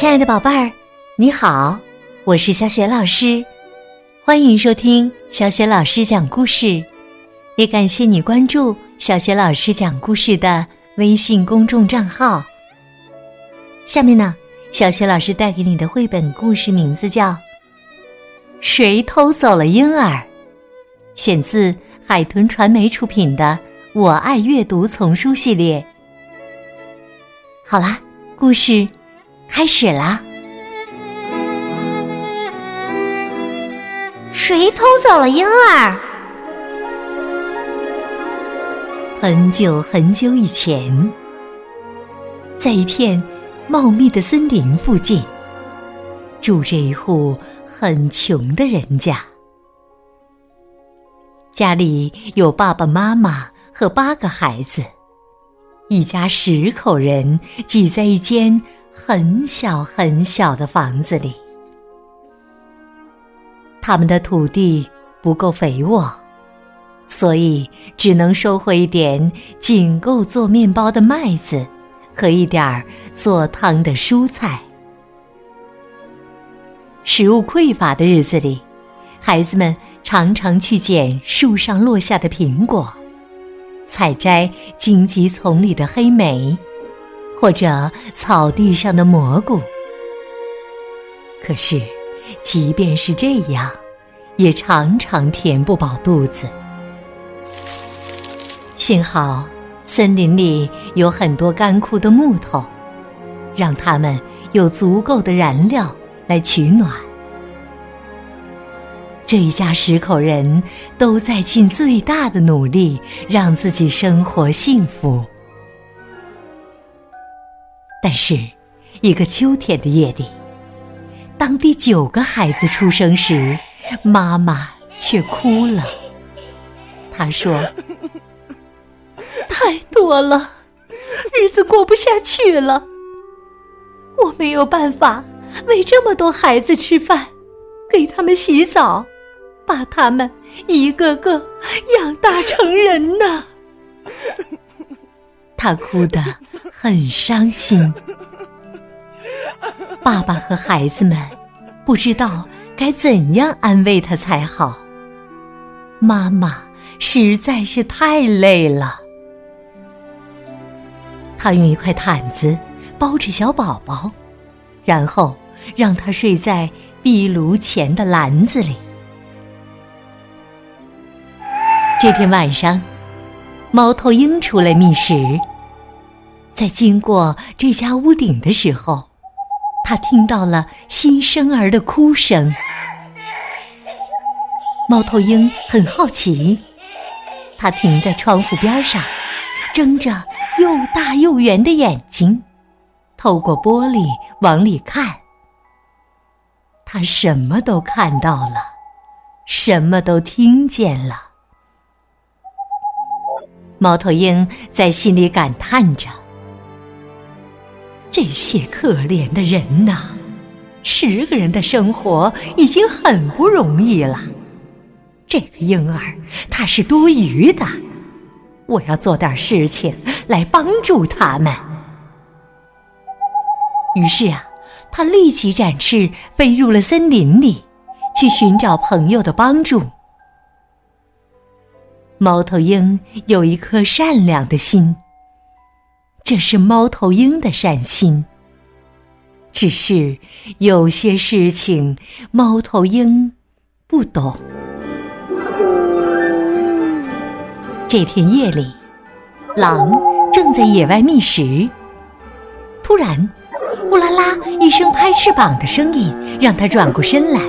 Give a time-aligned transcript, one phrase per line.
[0.00, 0.72] 亲爱的宝贝儿，
[1.16, 1.78] 你好，
[2.24, 3.44] 我是小雪老师，
[4.24, 6.82] 欢迎收听小雪老师讲故事，
[7.56, 10.66] 也感谢你关注小雪老师讲故事的
[10.96, 12.42] 微信公众账号。
[13.84, 14.34] 下面呢，
[14.72, 17.32] 小雪老师带给你的绘本故事名字叫
[18.62, 20.16] 《谁偷走了婴儿》，
[21.14, 21.76] 选自
[22.06, 23.58] 海豚传媒出品的
[24.00, 25.86] 《我爱阅读》丛书系列。
[27.66, 28.00] 好啦，
[28.34, 28.88] 故事
[29.60, 30.18] 开始了！
[34.32, 36.00] 谁偷走了婴儿？
[39.20, 41.12] 很久很久以前，
[42.56, 43.22] 在一片
[43.68, 45.22] 茂密的森林附近，
[46.40, 47.36] 住着一户
[47.66, 49.20] 很穷的人家。
[51.52, 54.82] 家里有爸爸妈妈和八个孩子。
[55.90, 58.58] 一家十口人挤在一间
[58.92, 61.32] 很小很小的房子里，
[63.80, 64.86] 他们的土地
[65.22, 66.10] 不够肥沃，
[67.08, 71.66] 所以只能收获一点仅够做面包的麦子
[72.14, 74.60] 和一点儿做汤的蔬菜。
[77.04, 78.60] 食物匮乏的日子里，
[79.20, 82.92] 孩子们常常去捡树上落下的苹果。
[83.86, 84.48] 采摘
[84.78, 86.56] 荆棘丛里的黑莓，
[87.40, 89.60] 或者草地上的蘑菇。
[91.42, 91.80] 可是，
[92.42, 93.70] 即便是这样，
[94.36, 96.46] 也常常填不饱肚子。
[98.76, 99.44] 幸好，
[99.84, 102.64] 森林里有很多干枯的木头，
[103.56, 104.18] 让他们
[104.52, 105.94] 有足够的燃料
[106.26, 106.90] 来取暖。
[109.26, 110.62] 这一家十口人
[110.98, 115.24] 都在尽最大的努力，让自己生活幸福。
[118.02, 118.38] 但是，
[119.00, 120.24] 一个秋天的夜里，
[121.36, 123.58] 当第九个孩子出生时，
[124.02, 125.84] 妈妈却哭了。
[127.10, 127.62] 她说
[129.48, 130.50] ：“太多了，
[131.38, 132.82] 日子过不下去了。
[134.16, 135.22] 我没有办法
[135.66, 137.26] 为这么多孩子吃饭，
[137.90, 139.04] 给他们洗澡。”
[139.66, 140.28] 把他们
[140.66, 141.34] 一个个
[141.96, 143.44] 养大成人呢，
[145.62, 146.18] 他哭得
[146.72, 147.92] 很伤心。
[150.02, 151.18] 爸爸和孩子们
[151.84, 154.78] 不知道该怎样安慰他才好。
[155.98, 156.62] 妈妈
[156.98, 158.98] 实在是太累了，
[161.36, 162.56] 他用一块毯子
[162.98, 164.10] 包着小宝宝，
[164.82, 165.36] 然后
[165.76, 166.70] 让他睡在
[167.02, 168.74] 壁炉前的篮子里。
[172.00, 172.80] 这天晚上，
[173.70, 175.14] 猫头鹰出来觅食。
[176.60, 179.08] 在经过这家屋顶的时候，
[179.82, 182.52] 他听到了新生儿的哭声。
[184.86, 186.60] 猫头鹰很好奇，
[187.56, 189.02] 它停在窗户边上，
[189.72, 190.22] 睁着
[190.58, 192.42] 又大又圆的眼睛，
[193.16, 194.04] 透过玻璃
[194.42, 195.16] 往里看。
[196.84, 198.56] 它什么都看到了，
[199.46, 201.14] 什么都听见了。
[203.78, 206.06] 猫头鹰在心里感叹着
[208.10, 210.10] ：“这些可怜的人呐，
[210.82, 214.20] 十个人的生活已经很不容易了。
[215.26, 216.14] 这个婴儿
[216.50, 217.64] 他是多余的，
[218.66, 219.94] 我要做点事情
[220.26, 221.54] 来帮助他们。”
[223.94, 224.44] 于是啊，
[224.90, 227.64] 他立即展翅飞入了森林里，
[228.16, 229.82] 去寻找朋友的帮助。
[232.18, 234.94] 猫头鹰有一颗善良的心，
[236.22, 238.24] 这是猫头鹰的善心。
[239.52, 240.16] 只是
[240.58, 241.96] 有些事情，
[242.30, 243.32] 猫头鹰
[243.86, 244.36] 不懂。
[247.88, 248.72] 这天夜里，
[249.56, 249.90] 狼
[250.32, 251.68] 正在野外觅食，
[252.84, 253.28] 突然，
[253.80, 257.40] 呼啦啦一声拍翅膀的声音，让他转过身来，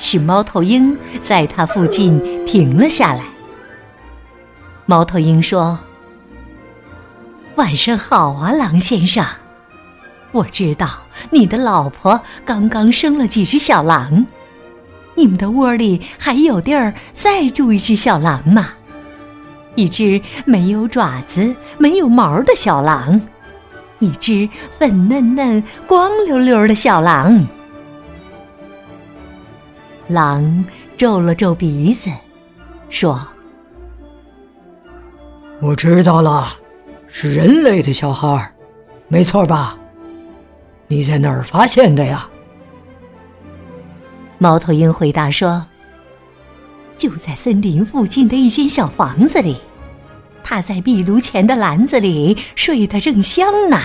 [0.00, 3.22] 是猫头鹰在他附近停了下来。
[4.86, 5.78] 猫头鹰说
[7.58, 9.26] ：“晚上好啊，狼先生。
[10.30, 10.88] 我知道
[11.28, 14.24] 你的老婆刚刚生了几只小狼，
[15.16, 18.68] 你们的窝里还有地儿再住一只小狼吗？
[19.74, 23.20] 一只没有爪子、没有毛的小狼，
[23.98, 27.44] 一只粉嫩嫩、光溜溜的小狼。”
[30.06, 30.64] 狼
[30.96, 32.08] 皱了皱鼻子，
[32.88, 33.20] 说。
[35.60, 36.52] 我知道了，
[37.08, 38.52] 是人类的小孩，
[39.08, 39.76] 没错吧？
[40.86, 42.28] 你在哪儿发现的呀？”
[44.38, 45.64] 猫头鹰回答说
[46.96, 49.56] ：“就在森林附近的一间小房子里，
[50.44, 53.80] 他在壁炉前的篮子里睡得正香呢。”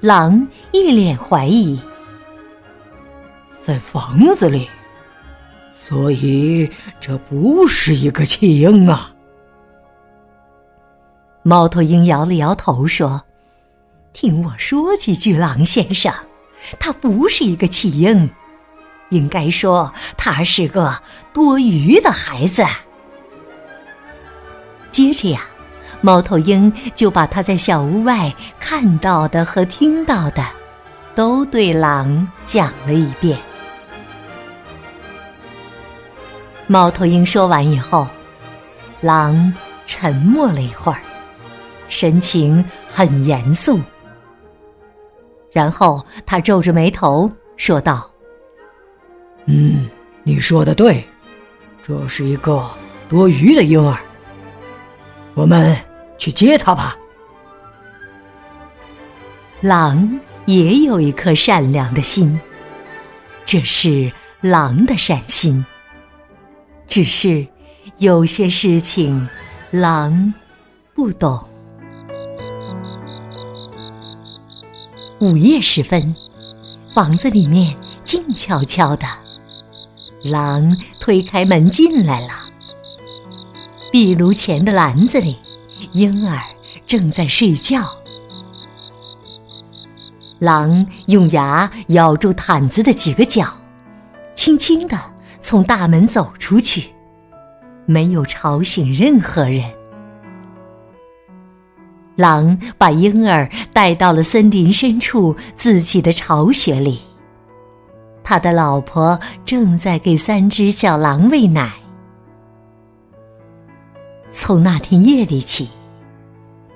[0.00, 1.80] 狼一脸怀疑
[3.62, 4.68] ：“在房子里，
[5.70, 6.68] 所以
[7.00, 9.11] 这不是一个弃婴啊。”
[11.42, 13.24] 猫头鹰摇了摇头说
[14.12, 16.12] ：“听我说几句，狼先生。”
[16.78, 18.30] 他不是一个弃婴，
[19.10, 21.02] 应该说他是个
[21.32, 22.64] 多余的孩子。
[24.92, 25.42] 接着呀，
[26.00, 30.44] 猫头鹰就把他在小屋外看到的和听到的，
[31.16, 33.36] 都对狼讲了一遍。
[36.68, 38.06] 猫头鹰说完以后，
[39.00, 39.52] 狼
[39.84, 41.00] 沉默了一会儿，
[41.92, 43.78] 神情很严肃。
[45.52, 48.10] 然后他皱着眉头说道
[49.44, 49.86] ：“嗯，
[50.22, 51.04] 你说的对，
[51.86, 52.66] 这是一个
[53.10, 54.00] 多余的婴儿。
[55.34, 55.76] 我们
[56.16, 56.96] 去接他吧。”
[59.60, 62.40] 狼也有一颗善良的心，
[63.44, 64.10] 这是
[64.40, 65.62] 狼的善心。
[66.88, 67.46] 只是
[67.98, 69.28] 有些事情，
[69.70, 70.32] 狼
[70.94, 71.46] 不懂。
[75.22, 76.12] 午夜时分，
[76.92, 79.06] 房子里面静悄悄的。
[80.24, 82.50] 狼推开门进来了。
[83.92, 85.36] 壁炉前的篮子里，
[85.92, 86.42] 婴儿
[86.88, 87.88] 正在睡觉。
[90.40, 93.46] 狼用牙咬住毯子的几个角，
[94.34, 94.98] 轻轻地
[95.40, 96.90] 从大门走出去，
[97.86, 99.62] 没有吵醒任何人。
[102.16, 107.00] 狼把婴儿带到了森林深处自己的巢穴里。
[108.24, 111.72] 他的老婆正在给三只小狼喂奶。
[114.30, 115.68] 从那天夜里起，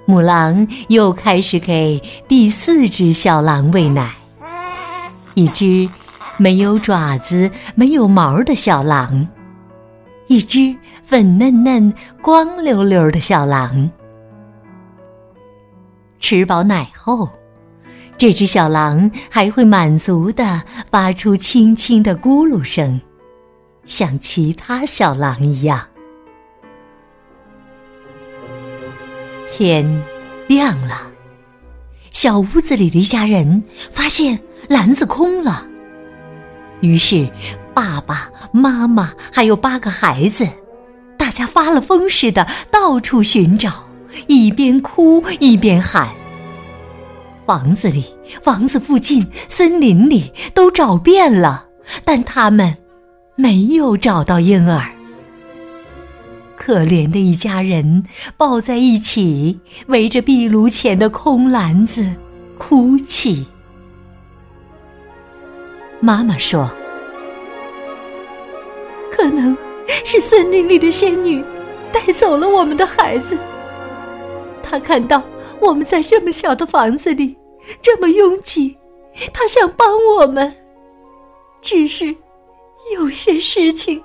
[0.04, 4.12] 母狼又开始给第四只小狼喂奶。
[5.34, 5.88] 一只
[6.38, 9.26] 没有爪子、没有毛的小狼，
[10.26, 10.74] 一只
[11.04, 13.90] 粉嫩嫩、光溜溜的小狼。
[16.18, 17.28] 吃饱奶后，
[18.18, 23.00] 这只小狼还会满足的发出轻轻的咕噜声，
[23.84, 25.86] 像其他小狼一样。
[29.52, 30.02] 天
[30.48, 31.12] 亮了，
[32.10, 35.66] 小屋子里的一家人发现篮子空了，
[36.80, 37.26] 于是
[37.72, 40.46] 爸爸妈妈还有八个孩子，
[41.16, 43.85] 大家发了疯似的到处寻找。
[44.26, 46.08] 一边哭一边喊
[47.46, 48.04] ：“房子里、
[48.42, 51.66] 房子附近、森林里都找遍了，
[52.04, 52.76] 但他们
[53.36, 54.82] 没有找到婴儿。”
[56.56, 58.04] 可怜的一家人
[58.36, 62.10] 抱在一起，围着壁炉前的空篮子
[62.58, 63.46] 哭泣。
[66.00, 66.68] 妈妈说
[69.14, 69.56] ：“可能
[70.04, 71.44] 是森林里的仙女
[71.92, 73.36] 带走了我们的孩子。”
[74.68, 75.22] 他看到
[75.60, 77.36] 我们在这么小的房子里，
[77.80, 78.76] 这么拥挤，
[79.32, 80.52] 他想帮我们。
[81.62, 82.14] 只是
[82.94, 84.02] 有些事情，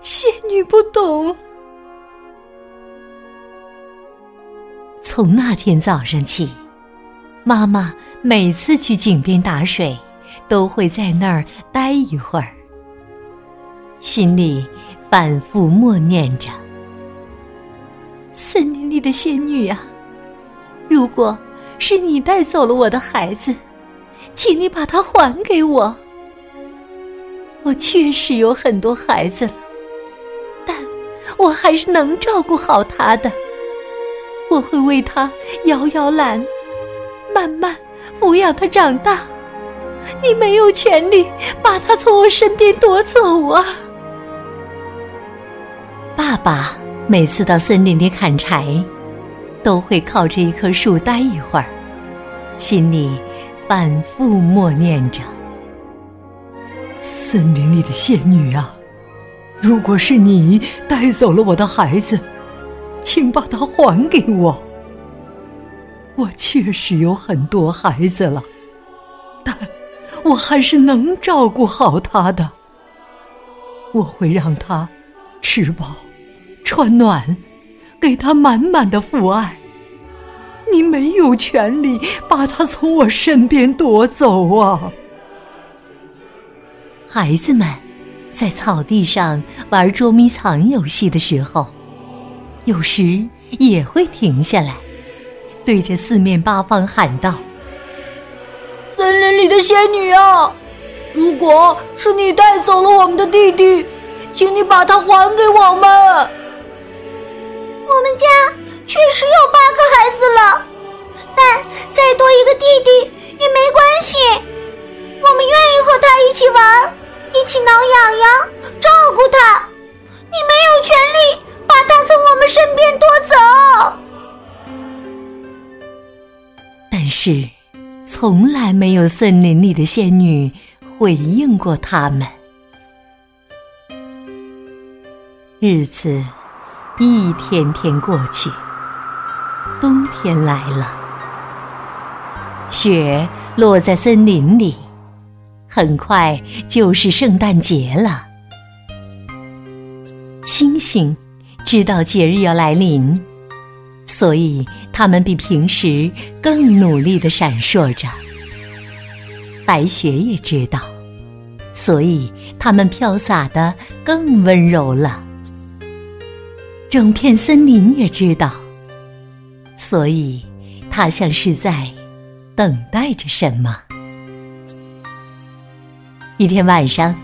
[0.00, 1.36] 仙女不懂。
[5.02, 6.48] 从那天早上起，
[7.44, 9.96] 妈妈每次去井边打水，
[10.48, 12.54] 都会在那儿待一会儿，
[13.98, 14.66] 心里
[15.10, 16.50] 反复默念着。
[18.52, 19.78] 森林里的仙女呀，
[20.88, 21.38] 如果
[21.78, 23.54] 是你带走了我的孩子，
[24.34, 25.94] 请你把他还给我。
[27.62, 29.52] 我确实有很多孩子了，
[30.66, 30.76] 但
[31.36, 33.30] 我还是能照顾好他的。
[34.50, 35.30] 我会为他
[35.66, 36.44] 摇摇篮，
[37.32, 37.76] 慢慢
[38.18, 39.20] 抚养他长大。
[40.20, 41.24] 你没有权利
[41.62, 43.64] 把他从我身边夺走啊，
[46.16, 46.79] 爸爸。
[47.10, 48.64] 每次到森林里砍柴，
[49.64, 51.66] 都会靠着一棵树待一会儿，
[52.56, 53.20] 心里
[53.66, 55.20] 反复默念着
[57.02, 58.72] ：“森林里的仙女啊，
[59.60, 62.16] 如果是你带走了我的孩子，
[63.02, 64.56] 请把它还给我。
[66.14, 68.40] 我确实有很多孩子了，
[69.42, 69.52] 但
[70.22, 72.48] 我还是能照顾好他的。
[73.90, 74.88] 我会让他
[75.42, 75.96] 吃饱。”
[76.70, 77.36] 穿暖，
[78.00, 79.56] 给他满满的父爱。
[80.72, 84.80] 你没有权利把他从我身边夺走啊！
[87.08, 87.66] 孩子们
[88.32, 91.66] 在草地上玩捉迷藏游戏的时候，
[92.66, 93.20] 有时
[93.58, 94.76] 也会停下来，
[95.64, 97.34] 对着四面八方喊道
[98.94, 100.52] ：“森林里的仙女啊，
[101.14, 103.84] 如果是你带走了我们的弟弟，
[104.32, 106.30] 请你把他还给我们。
[108.00, 108.26] 我们家
[108.86, 110.64] 确实有八个孩子了，
[111.36, 114.16] 但再多一个弟弟也没关系，
[115.20, 116.94] 我们愿意和他一起玩。”
[117.32, 118.48] 一起挠痒痒，
[118.80, 119.62] 照顾他。
[120.08, 123.36] 你没有权利把他从我们身边夺走。
[126.90, 127.48] 但是，
[128.04, 130.50] 从来没有森林里的仙女
[130.98, 132.26] 回应过他们。
[135.60, 136.24] 日子
[137.02, 138.50] 一天天过去，
[139.80, 140.92] 冬天来了，
[142.68, 143.26] 雪
[143.56, 144.76] 落在森林里。
[145.66, 146.38] 很快
[146.68, 148.26] 就是圣诞节了，
[150.44, 151.16] 星星
[151.64, 153.18] 知道节日要来临，
[154.04, 156.10] 所以它们比平时
[156.42, 158.06] 更努力的闪烁着。
[159.64, 160.78] 白雪也知道，
[161.72, 165.22] 所以它们飘洒的更温柔了。
[166.90, 168.50] 整片森林也知道，
[169.76, 170.44] 所以
[170.90, 171.88] 它像是在
[172.56, 173.76] 等待着什么。
[176.36, 177.14] 一天晚上，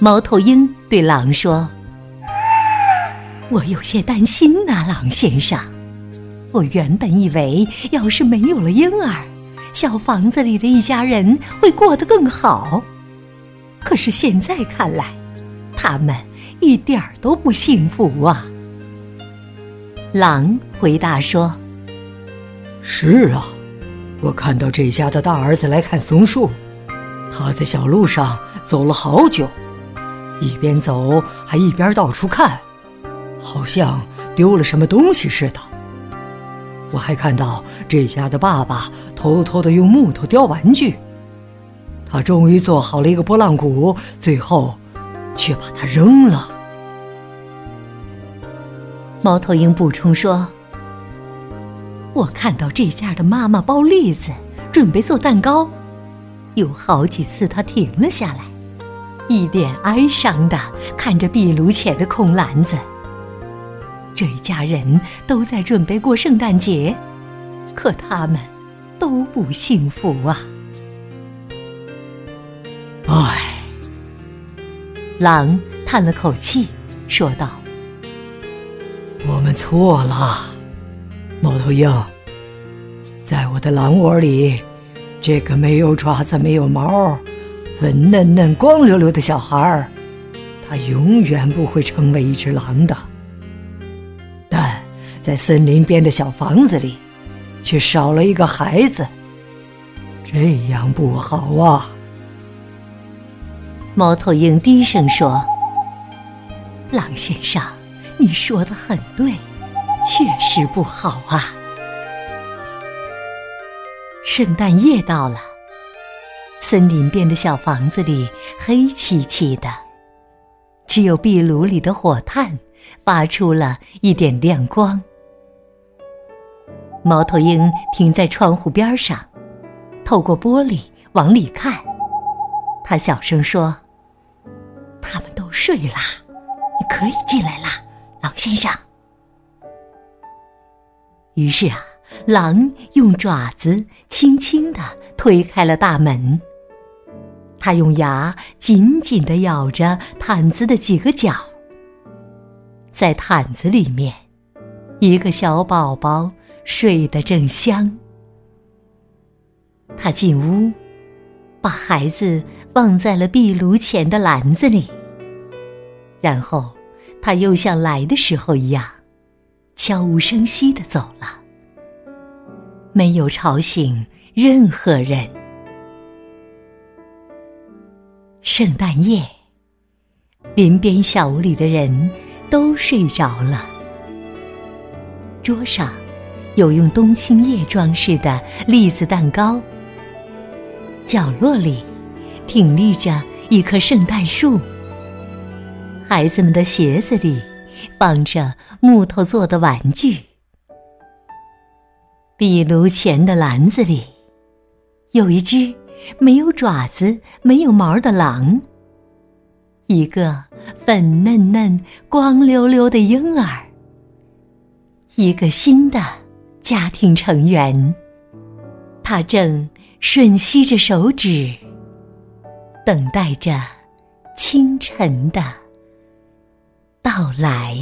[0.00, 1.68] 猫头鹰对狼说
[3.52, 5.58] ：“我有些担心呐，狼先生。
[6.50, 9.22] 我原本以为，要是没有了婴儿，
[9.74, 12.82] 小房子里的一家人会过得更好。
[13.84, 15.08] 可是现在看来，
[15.76, 16.16] 他们
[16.60, 18.42] 一点儿都不幸福啊。”
[20.12, 21.50] 狼回答说
[22.82, 23.46] ：“是啊，
[24.20, 26.50] 我看到这家的大儿子来看松树，
[27.30, 29.46] 他在小路上。”走了好久，
[30.40, 32.58] 一边走还一边到处看，
[33.38, 34.00] 好像
[34.34, 35.60] 丢了什么东西似的。
[36.90, 40.96] 我还看到这家的爸爸偷偷的用木头雕玩具，
[42.10, 44.74] 他终于做好了一个拨浪鼓，最后
[45.36, 46.48] 却把它扔了。
[49.24, 50.48] 猫头鹰补充说
[52.12, 54.32] ：“我看到这家的妈妈包栗子，
[54.72, 55.70] 准备做蛋糕，
[56.54, 58.40] 有好几次她停了下来。”
[59.30, 60.58] 一脸哀伤的
[60.96, 62.76] 看着壁炉前的空篮子。
[64.16, 66.94] 这一家人都在准备过圣诞节，
[67.76, 68.36] 可他们
[68.98, 70.40] 都不幸福啊！
[73.06, 73.62] 唉，
[75.20, 76.66] 狼叹了口气，
[77.06, 77.48] 说道
[79.26, 80.46] ：“我们错了，
[81.40, 81.90] 猫头鹰。
[83.24, 84.60] 在我的狼窝里，
[85.20, 87.18] 这个没有爪子、没有毛。”
[87.80, 89.88] 粉嫩嫩、光溜溜的小孩儿，
[90.68, 92.96] 他永远不会成为一只狼的。
[94.48, 94.80] 但
[95.20, 96.96] 在森林边的小房子里，
[97.64, 99.04] 却少了一个孩子，
[100.24, 101.90] 这样不好啊！
[103.96, 105.44] 猫头鹰低声说
[106.92, 107.60] ：“狼先生，
[108.18, 109.32] 你说的很对，
[110.04, 111.48] 确实不好啊。”
[114.24, 115.38] 圣诞夜到了。
[116.60, 118.26] 森林边的小房子里
[118.58, 119.68] 黑漆漆的，
[120.86, 122.58] 只有壁炉里的火炭
[123.04, 125.02] 发出了一点亮光。
[127.02, 129.18] 猫头鹰停在窗户边上，
[130.02, 130.80] 透过玻璃
[131.12, 131.78] 往里看。
[132.84, 133.76] 他小声说
[135.02, 137.81] ：“他们都睡啦，你可以进来啦，
[138.22, 138.72] 狼先生。”
[141.34, 141.78] 于是啊，
[142.26, 144.80] 狼用爪子轻轻的
[145.16, 146.40] 推开了大门。
[147.58, 151.32] 他用牙紧紧的咬着毯子的几个角，
[152.90, 154.12] 在毯子里面，
[154.98, 156.30] 一个小宝宝
[156.64, 157.98] 睡得正香。
[159.96, 160.72] 他进屋，
[161.60, 162.42] 把孩子
[162.74, 164.90] 放在了壁炉前的篮子里，
[166.20, 166.74] 然后
[167.24, 168.84] 他又像来的时候一样，
[169.76, 171.28] 悄无声息的走了，
[172.92, 175.30] 没有吵醒任何人。
[178.40, 179.22] 圣诞夜，
[180.56, 182.10] 林边小屋里的人
[182.50, 183.64] 都睡着了。
[185.44, 185.92] 桌上
[186.56, 189.62] 有用冬青叶装饰的栗子蛋糕，
[191.06, 191.84] 角落里
[192.48, 194.58] 挺立着一棵圣诞树。
[196.14, 197.40] 孩子们的鞋子里
[197.98, 200.18] 放着木头做的玩具。
[202.36, 204.02] 壁炉前的篮子里，
[205.12, 205.74] 有一只
[206.18, 208.60] 没有爪子、没有毛的狼，
[209.86, 210.44] 一个
[210.84, 213.62] 粉嫩嫩、光溜溜的婴儿，
[215.14, 215.98] 一个新的
[216.60, 217.94] 家庭成员。
[219.02, 219.66] 他正
[220.02, 221.50] 吮吸着手指，
[222.84, 223.58] 等待着
[224.36, 225.42] 清晨的
[227.02, 227.76] 到来。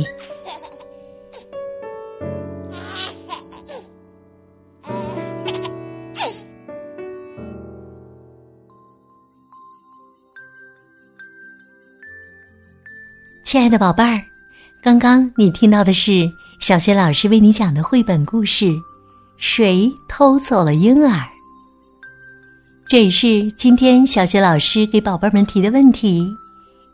[13.44, 14.22] 亲爱的宝贝儿，
[14.82, 16.26] 刚刚你听到的是
[16.58, 18.64] 小学老师为你讲的绘本故事
[19.36, 21.10] 《谁偷走了婴儿》。
[22.88, 26.26] 这也是今天小学老师给宝贝们提的问题。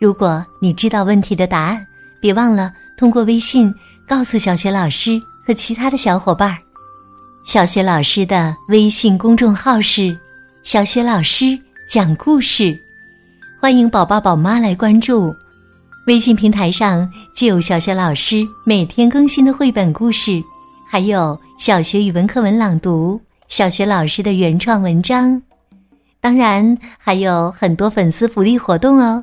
[0.00, 1.86] 如果你知道问题的答案，
[2.20, 3.72] 别忘了通过微信
[4.08, 6.56] 告诉小学老师和其他的小伙伴。
[7.46, 10.16] 小学老师的微信公众号是
[10.64, 11.58] “小学老师
[11.88, 12.76] 讲故事”，
[13.62, 15.32] 欢迎宝宝宝妈来关注。
[16.08, 20.42] 微信平台上既有小学老师每天更新的绘本故事，
[20.88, 25.40] 还有小学语文课文朗读、小学老师的原创文章，
[26.20, 29.22] 当然还有很多粉丝福利活动哦。